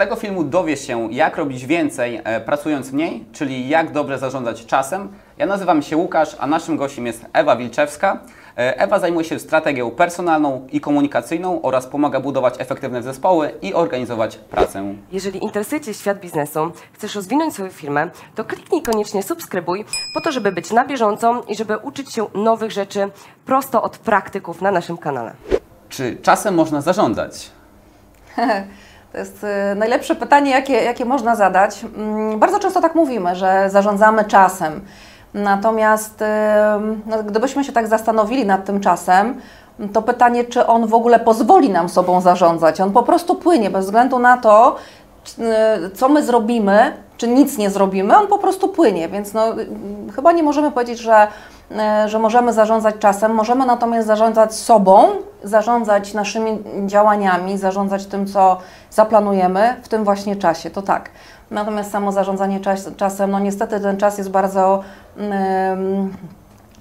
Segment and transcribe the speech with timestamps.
[0.00, 5.08] tego filmu dowiesz się, jak robić więcej e, pracując mniej, czyli jak dobrze zarządzać czasem.
[5.38, 8.20] Ja nazywam się Łukasz, a naszym gościem jest Ewa Wilczewska.
[8.58, 14.36] E, Ewa zajmuje się strategią personalną i komunikacyjną oraz pomaga budować efektywne zespoły i organizować
[14.36, 14.94] pracę.
[15.12, 20.32] Jeżeli interesuje Cię świat biznesu, chcesz rozwinąć swoją firmę, to kliknij koniecznie subskrybuj po to,
[20.32, 23.10] żeby być na bieżąco i żeby uczyć się nowych rzeczy
[23.46, 25.32] prosto od praktyków na naszym kanale.
[25.88, 27.50] Czy czasem można zarządzać?
[29.12, 31.84] To jest y, najlepsze pytanie, jakie, jakie można zadać.
[31.96, 34.80] Mm, Bardzo często tak mówimy, że zarządzamy czasem.
[35.34, 36.26] Natomiast y,
[37.06, 39.40] no, gdybyśmy się tak zastanowili nad tym czasem,
[39.92, 42.80] to pytanie, czy on w ogóle pozwoli nam sobą zarządzać.
[42.80, 44.76] On po prostu płynie bez względu na to,
[45.38, 45.42] y,
[45.94, 49.08] co my zrobimy, czy nic nie zrobimy, on po prostu płynie.
[49.08, 49.44] Więc no,
[50.16, 51.28] chyba nie możemy powiedzieć, że,
[52.06, 53.34] że możemy zarządzać czasem.
[53.34, 55.08] Możemy natomiast zarządzać sobą,
[55.44, 58.58] zarządzać naszymi działaniami, zarządzać tym, co
[58.90, 60.70] zaplanujemy w tym właśnie czasie.
[60.70, 61.10] To tak.
[61.50, 64.82] Natomiast samo zarządzanie czas, czasem, no niestety ten czas jest bardzo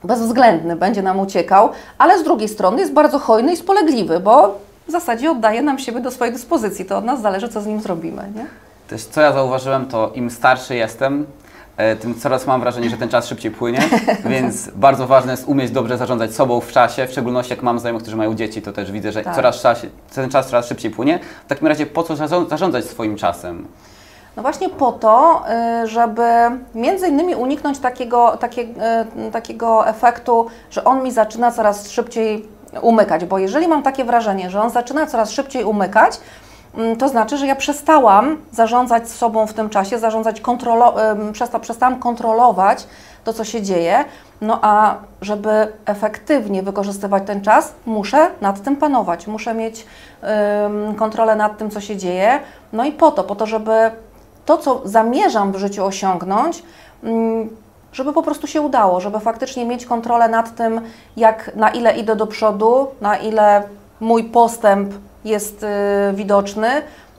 [0.03, 4.91] bezwzględny, będzie nam uciekał, ale z drugiej strony jest bardzo hojny i spolegliwy, bo w
[4.91, 6.85] zasadzie oddaje nam siebie do swojej dyspozycji.
[6.85, 8.23] To od nas zależy, co z nim zrobimy.
[8.35, 8.45] Nie?
[8.87, 11.25] Też co ja zauważyłem, to im starszy jestem, e,
[11.99, 13.79] tym coraz mam wrażenie, że ten czas szybciej płynie,
[14.25, 18.01] więc bardzo ważne jest umieć dobrze zarządzać sobą w czasie, w szczególności jak mam znajomych,
[18.03, 19.35] którzy mają dzieci, to też widzę, że Tak.
[19.35, 21.19] coraz czasie, ten czas coraz szybciej płynie.
[21.45, 23.67] W takim razie po co zarząd- zarządzać swoim czasem?
[24.35, 25.43] No właśnie po to,
[25.83, 26.23] y, żeby
[26.75, 32.45] między innymi uniknąć takiego, takie, y, takiego efektu, że on mi zaczyna coraz szybciej
[32.81, 36.19] umykać, bo jeżeli mam takie wrażenie, że on zaczyna coraz szybciej umykać,
[36.99, 40.95] to znaczy, że ja przestałam zarządzać sobą w tym czasie, zarządzać kontrolo,
[41.33, 42.87] przesta, przestałam kontrolować
[43.23, 44.05] to, co się dzieje.
[44.41, 49.85] No a żeby efektywnie wykorzystywać ten czas, muszę nad tym panować, muszę mieć
[50.97, 52.39] kontrolę nad tym, co się dzieje.
[52.73, 53.91] No i po to, po to, żeby
[54.45, 56.63] to, co zamierzam w życiu osiągnąć,
[57.03, 57.49] mm,
[57.93, 60.81] żeby po prostu się udało, żeby faktycznie mieć kontrolę nad tym,
[61.17, 63.63] jak, na ile idę do przodu, na ile
[63.99, 64.93] mój postęp
[65.25, 65.67] jest y,
[66.13, 66.69] widoczny,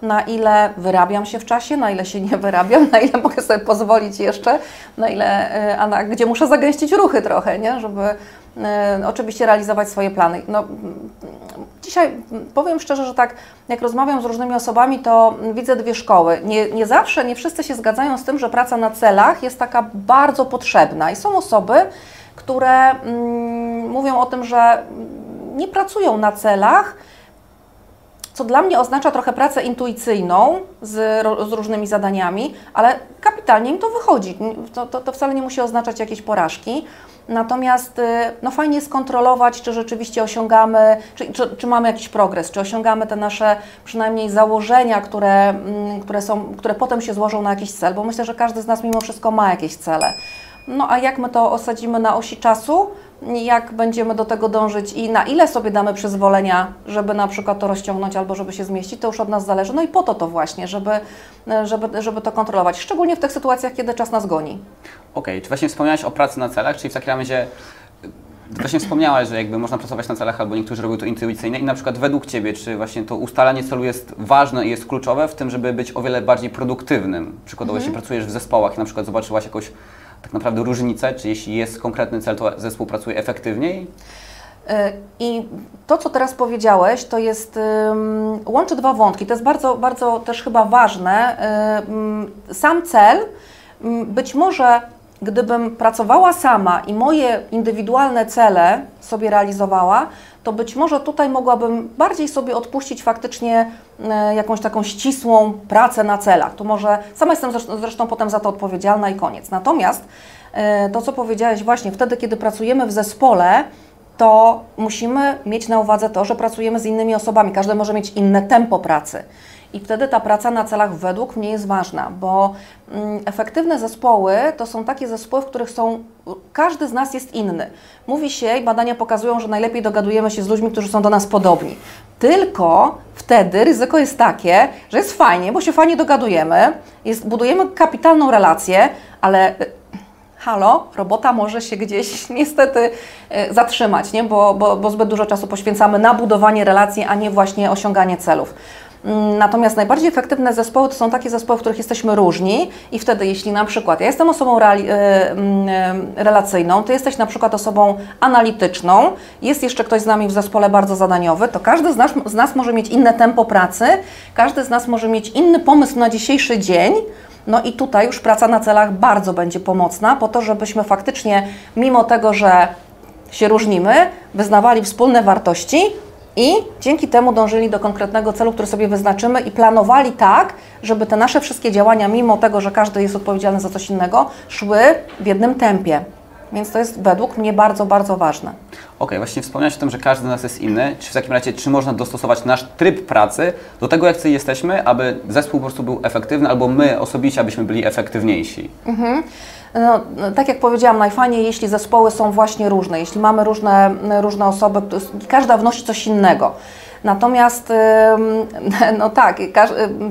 [0.02, 3.58] na ile wyrabiam się w czasie, na ile się nie wyrabiam, na ile mogę sobie
[3.58, 4.58] pozwolić jeszcze,
[4.98, 7.80] na ile, y, a na, gdzie muszę zagęścić ruchy trochę, nie?
[7.80, 8.02] żeby
[9.00, 10.42] y, oczywiście realizować swoje plany.
[10.48, 10.64] No,
[11.82, 12.10] dzisiaj
[12.54, 13.34] powiem szczerze, że tak
[13.68, 16.40] jak rozmawiam z różnymi osobami, to widzę dwie szkoły.
[16.44, 19.90] Nie, nie zawsze, nie wszyscy się zgadzają z tym, że praca na celach jest taka
[19.94, 21.74] bardzo potrzebna i są osoby,
[22.36, 24.82] które mm, mówią o tym, że
[25.56, 26.96] nie pracują na celach,
[28.40, 33.88] co dla mnie oznacza trochę pracę intuicyjną z, z różnymi zadaniami, ale kapitalnie im to
[33.88, 34.38] wychodzi.
[34.74, 36.84] To, to, to wcale nie musi oznaczać jakiejś porażki.
[37.28, 38.02] Natomiast y,
[38.42, 43.06] no fajnie jest kontrolować, czy rzeczywiście osiągamy, czy, czy, czy mamy jakiś progres, czy osiągamy
[43.06, 47.94] te nasze przynajmniej założenia, które, mm, które, są, które potem się złożą na jakiś cel,
[47.94, 50.12] bo myślę, że każdy z nas mimo wszystko ma jakieś cele.
[50.68, 52.90] No a jak my to osadzimy na osi czasu,
[53.26, 57.68] jak będziemy do tego dążyć i na ile sobie damy przyzwolenia, żeby na przykład to
[57.68, 59.72] rozciągnąć albo żeby się zmieścić, to już od nas zależy.
[59.72, 60.90] No i po to to właśnie, żeby,
[61.64, 64.58] żeby, żeby to kontrolować, szczególnie w tych sytuacjach, kiedy czas nas goni.
[65.14, 67.46] Okej, czy właśnie wspomniałaś o pracy na celach, czyli w takim razie
[68.50, 71.74] właśnie wspomniałaś, że jakby można pracować na celach, albo niektórzy robią to intuicyjnie i na
[71.74, 75.50] przykład według Ciebie, czy właśnie to ustalanie celu jest ważne i jest kluczowe w tym,
[75.50, 77.38] żeby być o wiele bardziej produktywnym?
[77.44, 79.72] Przykładowo, jeśli pracujesz w zespołach i na przykład zobaczyłaś jakąś
[80.22, 83.86] tak naprawdę różnicę, czy jeśli jest konkretny cel, to zespół pracuje efektywniej?
[84.70, 84.72] Y,
[85.18, 85.48] I
[85.86, 87.58] to, co teraz powiedziałeś, to jest,
[88.46, 89.26] łączy dwa wątki.
[89.26, 91.36] To jest bardzo, bardzo też chyba ważne.
[91.88, 93.26] Ym, sam cel,
[93.84, 94.80] ym, być może
[95.22, 100.06] gdybym pracowała sama i moje indywidualne cele sobie realizowała,
[100.44, 103.70] to być może tutaj mogłabym bardziej sobie odpuścić faktycznie
[104.04, 106.54] e, jakąś taką ścisłą pracę na celach.
[106.54, 109.50] To może sama jestem zresztą, potem za to odpowiedzialna i koniec.
[109.50, 110.04] Natomiast
[110.52, 113.64] e, to, co powiedziałeś właśnie, wtedy, kiedy pracujemy w zespole,
[114.16, 117.52] to musimy mieć na uwadze to, że pracujemy z innymi osobami.
[117.52, 119.24] Każdy może mieć inne tempo pracy.
[119.72, 122.54] I wtedy ta praca na celach według mnie jest ważna, bo
[122.92, 126.04] mm, efektywne zespoły to są takie zespoły, w których są,
[126.52, 127.70] każdy z nas jest inny.
[128.06, 131.26] Mówi się i badania pokazują, że najlepiej dogadujemy się z ludźmi, którzy są do nas
[131.26, 131.76] podobni.
[132.18, 136.72] Tylko wtedy ryzyko jest takie, że jest fajnie, bo się fajnie dogadujemy,
[137.04, 138.88] jest, budujemy kapitalną relację,
[139.20, 139.66] ale y,
[140.38, 142.90] halo, robota może się gdzieś niestety
[143.30, 144.24] e, zatrzymać, nie?
[144.24, 148.54] Bo, bo, bo zbyt dużo czasu poświęcamy na budowanie relacji, a nie właśnie osiąganie celów.
[149.04, 153.26] Mm, Natomiast najbardziej efektywne zespoły to są takie zespoły, w których jesteśmy różni i wtedy,
[153.26, 157.94] jeśli na przykład ja jestem osobą e, mm, e, relacyjną, ty jesteś na przykład osobą
[158.20, 159.12] analityczną,
[159.42, 162.56] jest jeszcze ktoś z nami w zespole bardzo zadaniowy, to każdy z nas, z nas
[162.56, 163.84] może mieć inne tempo pracy,
[164.34, 166.94] każdy z nas może mieć inny pomysł na dzisiejszy dzień.
[167.46, 172.04] No i tutaj już praca na celach bardzo będzie pomocna, po to, żebyśmy faktycznie, mimo
[172.04, 172.68] tego, że
[173.30, 173.94] się różnimy,
[174.34, 175.82] wyznawali wspólne wartości
[176.40, 181.16] i dzięki temu dążyli do konkretnego celu, który sobie wyznaczymy i planowali tak, żeby te
[181.16, 184.78] nasze wszystkie działania, mimo tego, że każdy jest odpowiedzialny za coś innego, szły
[185.20, 186.04] w jednym tempie.
[186.52, 188.52] Więc to jest według mnie bardzo, bardzo ważne.
[188.98, 190.96] Okej, właśnie wspomniałeś o tym, że każdy z nas jest inny.
[190.98, 195.16] Czy w takim razie, czy można dostosować nasz tryb pracy do tego, jak jesteśmy, aby
[195.28, 198.70] zespół po prostu był efektywny, albo my osobiście, abyśmy byli efektywniejsi?
[199.74, 200.00] No,
[200.34, 204.82] tak jak powiedziałam, najfajniej, jeśli zespoły są właśnie różne, jeśli mamy różne, różne osoby,
[205.28, 206.52] każda wnosi coś innego.
[207.04, 207.72] Natomiast,
[208.98, 209.38] no tak,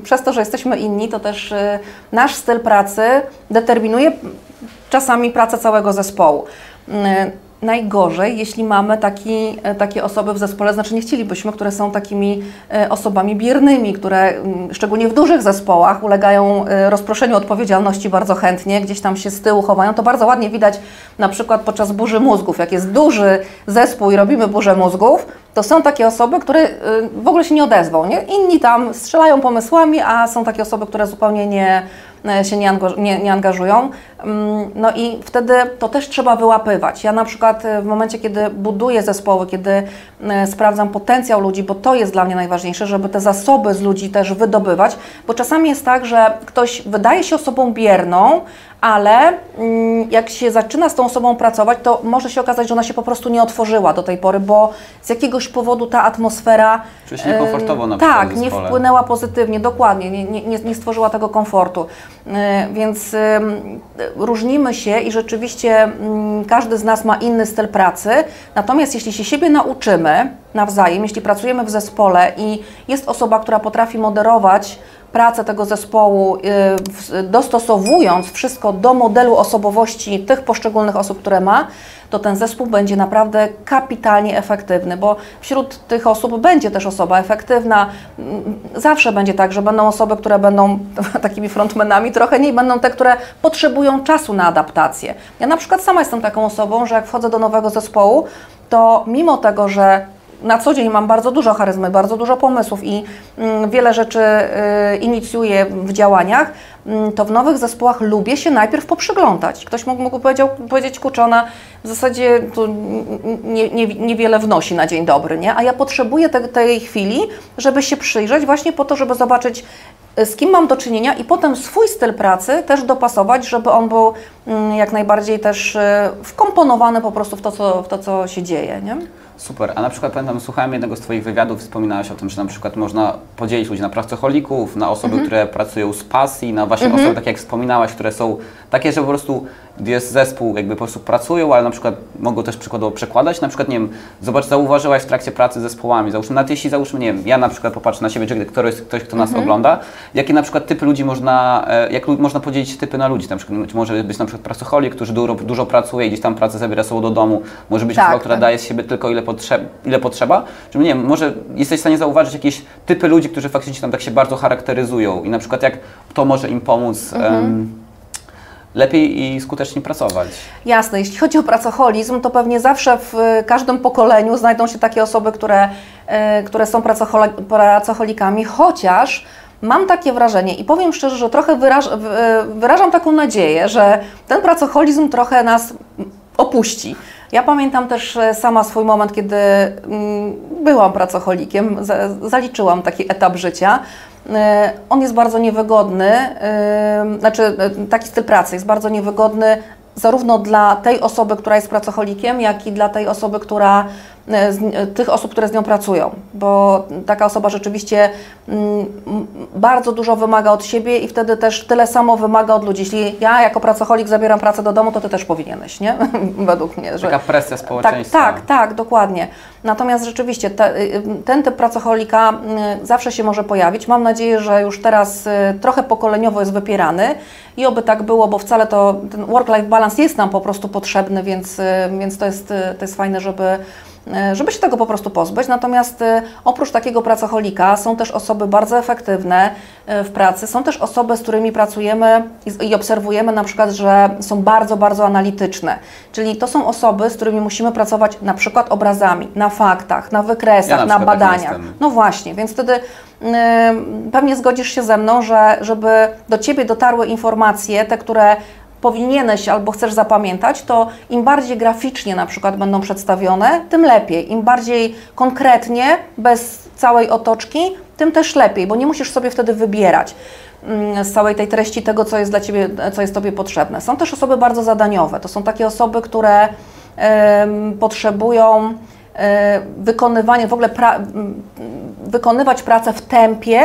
[0.03, 1.79] przez to, że jesteśmy inni, to też y,
[2.11, 3.01] nasz styl pracy
[3.49, 4.11] determinuje
[4.89, 6.45] czasami pracę całego zespołu.
[6.87, 6.93] Y,
[7.61, 12.43] Najgorzej, jeśli mamy taki, e, takie osoby w zespole, znaczy nie chcielibyśmy, które są takimi
[12.73, 18.81] e, osobami biernymi, które mm, szczególnie w dużych zespołach ulegają e, rozproszeniu odpowiedzialności bardzo chętnie,
[18.81, 19.93] gdzieś tam się z tyłu chowają.
[19.93, 20.79] To bardzo ładnie widać
[21.17, 22.57] na przykład podczas burzy mózgów.
[22.57, 26.67] Jak jest duży zespół i robimy burzę mózgów, to są takie osoby, które
[27.15, 28.05] w ogóle się nie odezwą.
[28.05, 28.21] Nie?
[28.21, 31.83] Inni tam strzelają pomysłami, a są takie osoby, które zupełnie nie,
[32.43, 32.57] się
[32.97, 33.89] nie angażują.
[34.23, 37.03] Mm, No i wtedy to też trzeba wyłapywać.
[37.03, 39.83] Ja na przykład e, w momencie, kiedy buduję zespoły, kiedy
[40.29, 44.09] e, sprawdzam potencjał ludzi, bo to jest dla mnie najważniejsze, żeby te zasoby z ludzi
[44.09, 48.41] też wydobywać, bo czasami jest tak, że ktoś wydaje się osobą bierną,
[48.81, 52.83] ale mm, jak się zaczyna z tą osobą pracować, to może się okazać, że ona
[52.83, 57.17] się po prostu nie otworzyła do tej pory, bo z jakiegoś powodu ta atmosfera Czuje
[57.21, 61.85] się niekomfortowo na Tak, nie wpłynęła pozytywnie, dokładnie, nie, nie, nie- stworzyła tego komfortu.
[62.27, 63.15] E, Więc
[64.15, 68.09] różnimy się i rzeczywiście mm, każdy z nas ma inny styl pracy.
[68.55, 73.97] Natomiast jeśli się siebie nauczymy nawzajem, jeśli pracujemy w zespole i jest osoba, która potrafi
[73.97, 74.79] moderować
[75.11, 76.37] pracę tego zespołu,
[77.13, 81.67] y, dostosowując wszystko do modelu osobowości tych poszczególnych osób, które ma,
[82.09, 87.89] to ten zespół będzie naprawdę kapitalnie efektywny, bo wśród tych osób będzie też osoba efektywna.
[88.19, 90.79] Mm, Zawsze będzie tak, że będą osoby, które będą
[91.21, 95.13] takimi frontmenami, trochę nie będą te, które potrzebują czasu na adaptację.
[95.39, 98.25] Ja na przykład sama jestem taką osobą, że jak wchodzę do nowego zespołu,
[98.69, 100.05] to mimo tego, że
[100.43, 103.03] na co dzień mam bardzo dużo charyzmy, bardzo dużo pomysłów i
[103.37, 106.51] mm, wiele rzeczy y, inicjuję w działaniach,
[106.85, 109.65] mm, to w nowych zespołach lubię się najpierw poprzyglądać.
[109.65, 110.19] Ktoś mógł, mógł
[110.69, 111.45] powiedzieć, kurczę, ona
[111.83, 112.67] w zasadzie tu
[113.43, 115.55] nie, nie, niewiele wnosi na dzień dobry, nie?
[115.55, 117.21] a ja potrzebuję te, tej chwili,
[117.57, 119.65] żeby się przyjrzeć właśnie po to, żeby zobaczyć,
[120.19, 123.89] y, z kim mam do czynienia i potem swój styl pracy też dopasować, żeby on
[123.89, 124.13] był
[124.47, 125.79] mm, jak najbardziej też y,
[126.23, 128.81] wkomponowany po prostu w to, co, w to, co się dzieje.
[128.83, 128.97] Nie?
[129.39, 129.71] Super.
[129.75, 132.75] A na przykład pamiętam, słuchałem jednego z Twoich wywiadów, wspominałaś o tym, że na przykład
[132.75, 135.25] można podzielić ludzi na pracocholików, na osoby, Mhm.
[135.25, 138.37] które pracują z pasji, na właśnie osoby, tak jak wspominałaś, które są
[138.69, 139.45] takie, że po prostu
[139.85, 143.41] jest zespół, jakby po prostu pracują, ale na przykład mogą też przykładowo przekładać.
[143.41, 143.89] Na przykład, nie wiem,
[144.21, 147.49] zobacz, zauważyłaś w trakcie pracy z zespołami, załóżmy, nawet jeśli załóżmy, nie wiem, ja na
[147.49, 149.79] przykład popatrzę na siebie, czy ktoś, ktoś kto nas ogląda,
[150.13, 153.59] jakie na przykład typy ludzi można, e, jak można podzielić typy na ludzi, na przykład
[153.69, 156.83] czy może być na przykład pracocholik, który dużo, dużo pracuje i gdzieś tam pracę zabiera
[156.83, 158.41] sobą do domu, może być Tak, osoba, która tak.
[158.41, 159.23] daje z siebie tylko ile,
[159.85, 163.81] ile potrzeba, czy nie wiem, może jesteś w stanie zauważyć jakieś typy ludzi, którzy faktycznie
[163.81, 165.23] tam tak się bardzo charakteryzują?
[165.23, 165.77] I na przykład jak
[166.13, 167.69] to może im pomóc em,
[168.75, 170.27] lepiej i skuteczniej pracować.
[170.65, 173.13] Jasne, jeśli chodzi o pracoholizm, to pewnie zawsze w
[173.45, 175.69] każdym pokoleniu znajdą się takie osoby, które,
[176.07, 179.25] e, które są pracocholi- pracocholikami, chociaż
[179.61, 181.97] mam takie wrażenie i powiem szczerze, że trochę wyraż, e,
[182.55, 185.73] wyrażam taką nadzieję, że ten pracoholizm trochę nas
[186.37, 186.95] opuści.
[187.31, 193.35] Ja pamiętam też e, sama swój moment, kiedy mm, byłam pracocholikiem, za- zaliczyłam taki etap
[193.35, 193.79] życia.
[194.35, 199.63] E, On jest bardzo niewygodny, e, znaczy e, taki styl pracy jest bardzo niewygodny
[199.95, 203.85] zarówno dla tej osoby, która jest pracocholikiem, jak i dla tej osoby, która
[204.95, 208.09] tych osób, które z nią pracują, bo taka osoba rzeczywiście
[208.47, 208.85] mm,
[209.55, 212.81] bardzo dużo wymaga od siebie i wtedy też tyle samo wymaga od ludzi.
[212.81, 215.95] Jeśli ja jako pracocholik zabieram pracę do domu, to ty też powinieneś, nie?
[216.37, 216.97] Według mnie.
[216.97, 217.07] Że...
[217.07, 218.17] Taka presja Tak, społeczeństwa.
[218.19, 219.27] tak, tak, dokładnie.
[219.63, 222.33] Natomiast rzeczywiście te, y, ten typ pracocholika
[222.83, 223.87] y, zawsze się może pojawić.
[223.87, 225.31] Mam nadzieję, że już teraz y,
[225.61, 227.15] trochę pokoleniowo jest wypierany
[227.57, 231.23] i oby tak było, bo wcale to ten work-life balance jest nam po prostu potrzebny,
[231.23, 231.63] więc, y,
[231.99, 233.57] więc to, jest, y, to jest fajne, żeby, e,
[234.33, 235.47] żeby się tego po prostu pozbyć.
[235.47, 239.51] Natomiast e, oprócz takiego pracocholika są też osoby bardzo efektywne
[239.85, 242.23] e, w pracy, są też osoby, z którymi pracujemy
[242.61, 245.79] i, obserwujemy na przykład, że są bardzo, bardzo analityczne.
[246.11, 250.69] Czyli to są osoby, z którymi musimy pracować na przykład obrazami, na faktach, na wykresach,
[250.69, 251.41] Ja na na, taki badaniach.
[251.41, 251.73] jestem.
[251.79, 252.79] No właśnie, więc wtedy
[254.11, 258.35] pewnie zgodzisz się ze mną, że żeby do Ciebie dotarły informacje, te, które
[258.81, 264.31] powinieneś albo chcesz zapamiętać, to im bardziej graficznie na przykład będą przedstawione, tym lepiej.
[264.31, 267.59] Im bardziej konkretnie, bez całej otoczki,
[267.97, 270.15] tym też lepiej, bo nie musisz sobie wtedy wybierać
[270.63, 273.81] mm, z całej tej treści tego, co jest dla Ciebie, co jest Tobie potrzebne.
[273.81, 275.19] Są też osoby bardzo zadaniowe.
[275.19, 276.47] To są takie osoby, które
[276.97, 278.73] em, potrzebują
[279.15, 281.43] e, wykonywanie, w ogóle pra, m,
[282.03, 283.61] wykonywać pracę w tempie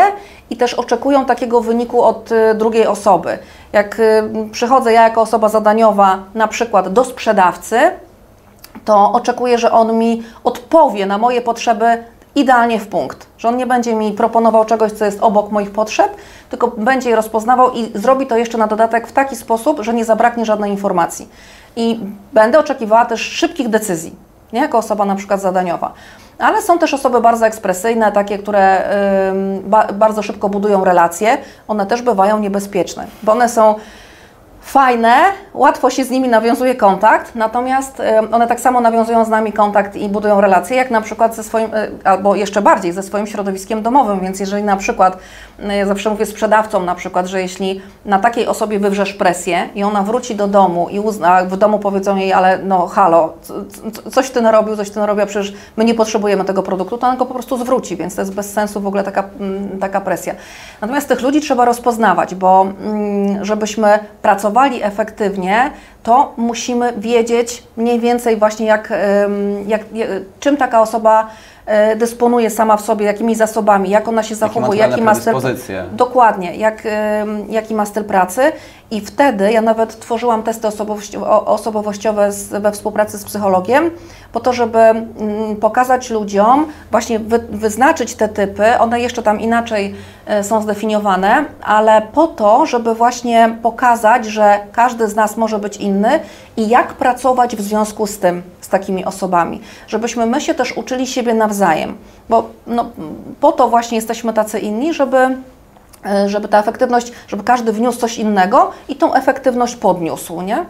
[0.51, 3.39] i też oczekują takiego wyniku od e, drugiej osoby.
[3.75, 7.81] Jak e, przychodzę ja jako osoba zadaniowa na przykład do sprzedawcy,
[8.85, 12.05] to oczekuję, że on mi odpowie na moje potrzeby
[12.35, 13.27] idealnie w punkt.
[13.39, 16.17] Że on nie będzie mi proponował czegoś, co jest obok moich potrzeb,
[16.51, 20.05] tylko będzie je rozpoznawał i zrobi to jeszcze na dodatek w taki sposób, że nie
[20.05, 21.29] zabraknie żadnej informacji.
[21.77, 22.01] I
[22.33, 24.15] będę oczekiwała też szybkich decyzji,
[24.53, 25.93] nie jako osoba na przykład zadaniowa.
[26.39, 28.89] Ale są też osoby bardzo ekspresyjne, takie, które
[29.93, 31.39] bardzo szybko budują relacje.
[31.69, 33.75] One też bywają niebezpieczne, bo one są
[34.65, 35.15] fajne,
[35.55, 40.09] łatwo się z nimi nawiązuje kontakt, natomiast one tak samo nawiązują z nami kontakt i
[40.09, 44.21] budują relacje, jak na przykład ze swoim, e, albo jeszcze bardziej ze swoim środowiskiem domowym,
[44.21, 45.19] więc jeżeli na przykład,
[45.59, 50.03] ja zawsze mówię sprzedawcom na przykład, że jeśli na takiej osobie wywrzesz presję i ona
[50.03, 53.55] wróci do domu i uzna, w domu powiedzą jej, ale no halo, co-
[53.93, 57.17] co- coś ty narobił, coś ty narobił, przecież my nie potrzebujemy tego produktu, to ona
[57.17, 60.35] go po prostu zwróci, więc to jest bez sensu w ogóle taka, mm, taka presja.
[60.81, 65.71] Natomiast tych ludzi trzeba rozpoznawać, bo mm, żebyśmy pracowali efektywnie,
[66.03, 68.93] to musimy wiedzieć mniej więcej właśnie jak,
[69.67, 69.81] jak,
[70.41, 71.27] czym taka osoba
[71.97, 75.33] dysponuje sama w sobie, jakimi zasobami, jak ona się zachowuje, jaki ma styl.
[75.93, 76.83] Dokładnie, jak,
[77.49, 78.53] jaki ma styl pracy.
[78.91, 80.69] I wtedy ja nawet tworzyłam testy
[81.47, 83.91] osobowościowe we współpracy z psychologiem,
[84.33, 88.79] po to, żeby mm, pokazać ludziom, właśnie wy, wyznaczyć te typy.
[88.79, 89.95] One jeszcze tam inaczej
[90.27, 95.77] e, są zdefiniowane, ale po to, żeby właśnie pokazać, że każdy z nas może być
[95.77, 96.21] inny
[96.57, 99.61] i jak pracować w związku z tym, z takimi osobami.
[99.87, 101.97] Żebyśmy my się też uczyli siebie nawzajem,
[102.29, 102.91] bo no,
[103.41, 105.37] po to właśnie jesteśmy tacy inni, żeby
[106.27, 110.65] żeby ta efektywność, żeby każdy wniósł coś innego i tą efektywność podniósł, nie?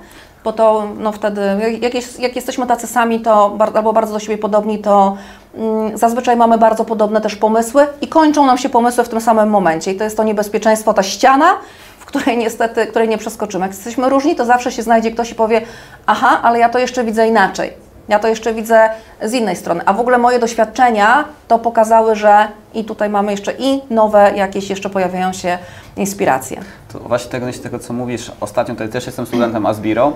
[0.45, 1.41] Bo to no wtedy,
[1.81, 5.17] jak, jest, jak jesteśmy tacy sami, to albo bardzo do siebie podobni, to
[5.55, 9.51] mm, zazwyczaj mamy bardzo podobne też pomysły i kończą nam się pomysły w tym samym
[9.51, 9.93] momencie.
[9.93, 11.55] I to jest to niebezpieczeństwo, ta ściana,
[11.99, 13.67] w której niestety, której nie przeskoczymy.
[13.67, 15.63] Jak jesteśmy różni, to zawsze się znajdzie ktoś i powie,
[16.07, 17.84] aha, ale ja to jeszcze widzę inaczej.
[18.09, 18.91] Ja to jeszcze widzę
[19.23, 19.81] z innej strony.
[19.87, 24.71] A w ogóle moje doświadczenia to pokazały, że i tutaj mamy jeszcze i nowe jakieś
[24.71, 25.59] jeszcze pojawiają się
[25.97, 26.61] inspiracje.
[26.93, 30.13] To właśnie tego, tego, co mówisz, ostatnio tutaj też jestem studentem Asbiro.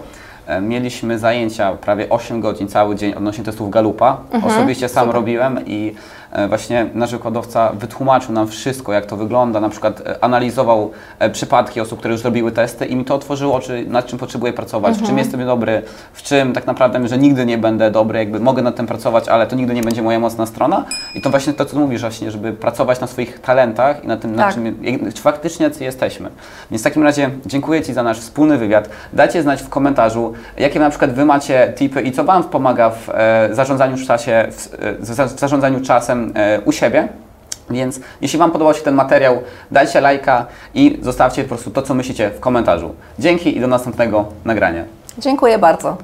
[0.48, 4.16] E, Mieliśmy zajęcia prawie 8 godzin cały dzień odnośnie testów Galupa.
[4.44, 5.94] Osobiście sam robiłem i
[6.32, 9.60] e, właśnie nasz wykładowca wytłumaczył nam wszystko, jak to wygląda.
[9.60, 10.90] Na przykład e, analizował
[11.32, 14.98] przypadki osób, które już zrobiły testy i mi to otworzyło oczy, nad czym potrzebuję pracować,
[14.98, 18.62] w czym jestem dobry, w czym tak naprawdę, że nigdy nie będę dobry, jakby mogę
[18.62, 20.84] nad tym pracować, ale to nigdy nie będzie moja mocna strona.
[21.14, 24.36] I to właśnie to, co mówisz właśnie, żeby pracować na swoich talentach i na tym,
[24.36, 24.54] na Tak.
[24.54, 26.30] czym jak- czy faktycznie jesteśmy.
[26.70, 28.88] Więc w takim razie dziękuję Ci za nasz wspólny wywiad.
[29.12, 33.08] Dajcie znać w komentarzu, jakie na przykład Wy macie tipy i co Wam pomaga w
[33.08, 37.08] e, zarządzaniu w czasie, w, e, za, zarządzaniu czasem e, u siebie.
[37.70, 41.94] Więc jeśli Wam podobał się ten materiał, dajcie lajka i zostawcie po prostu to, co
[41.94, 42.94] myślicie w komentarzu.
[43.18, 44.84] Dzięki i do następnego nagrania.
[45.18, 45.96] Dziękuję bardzo.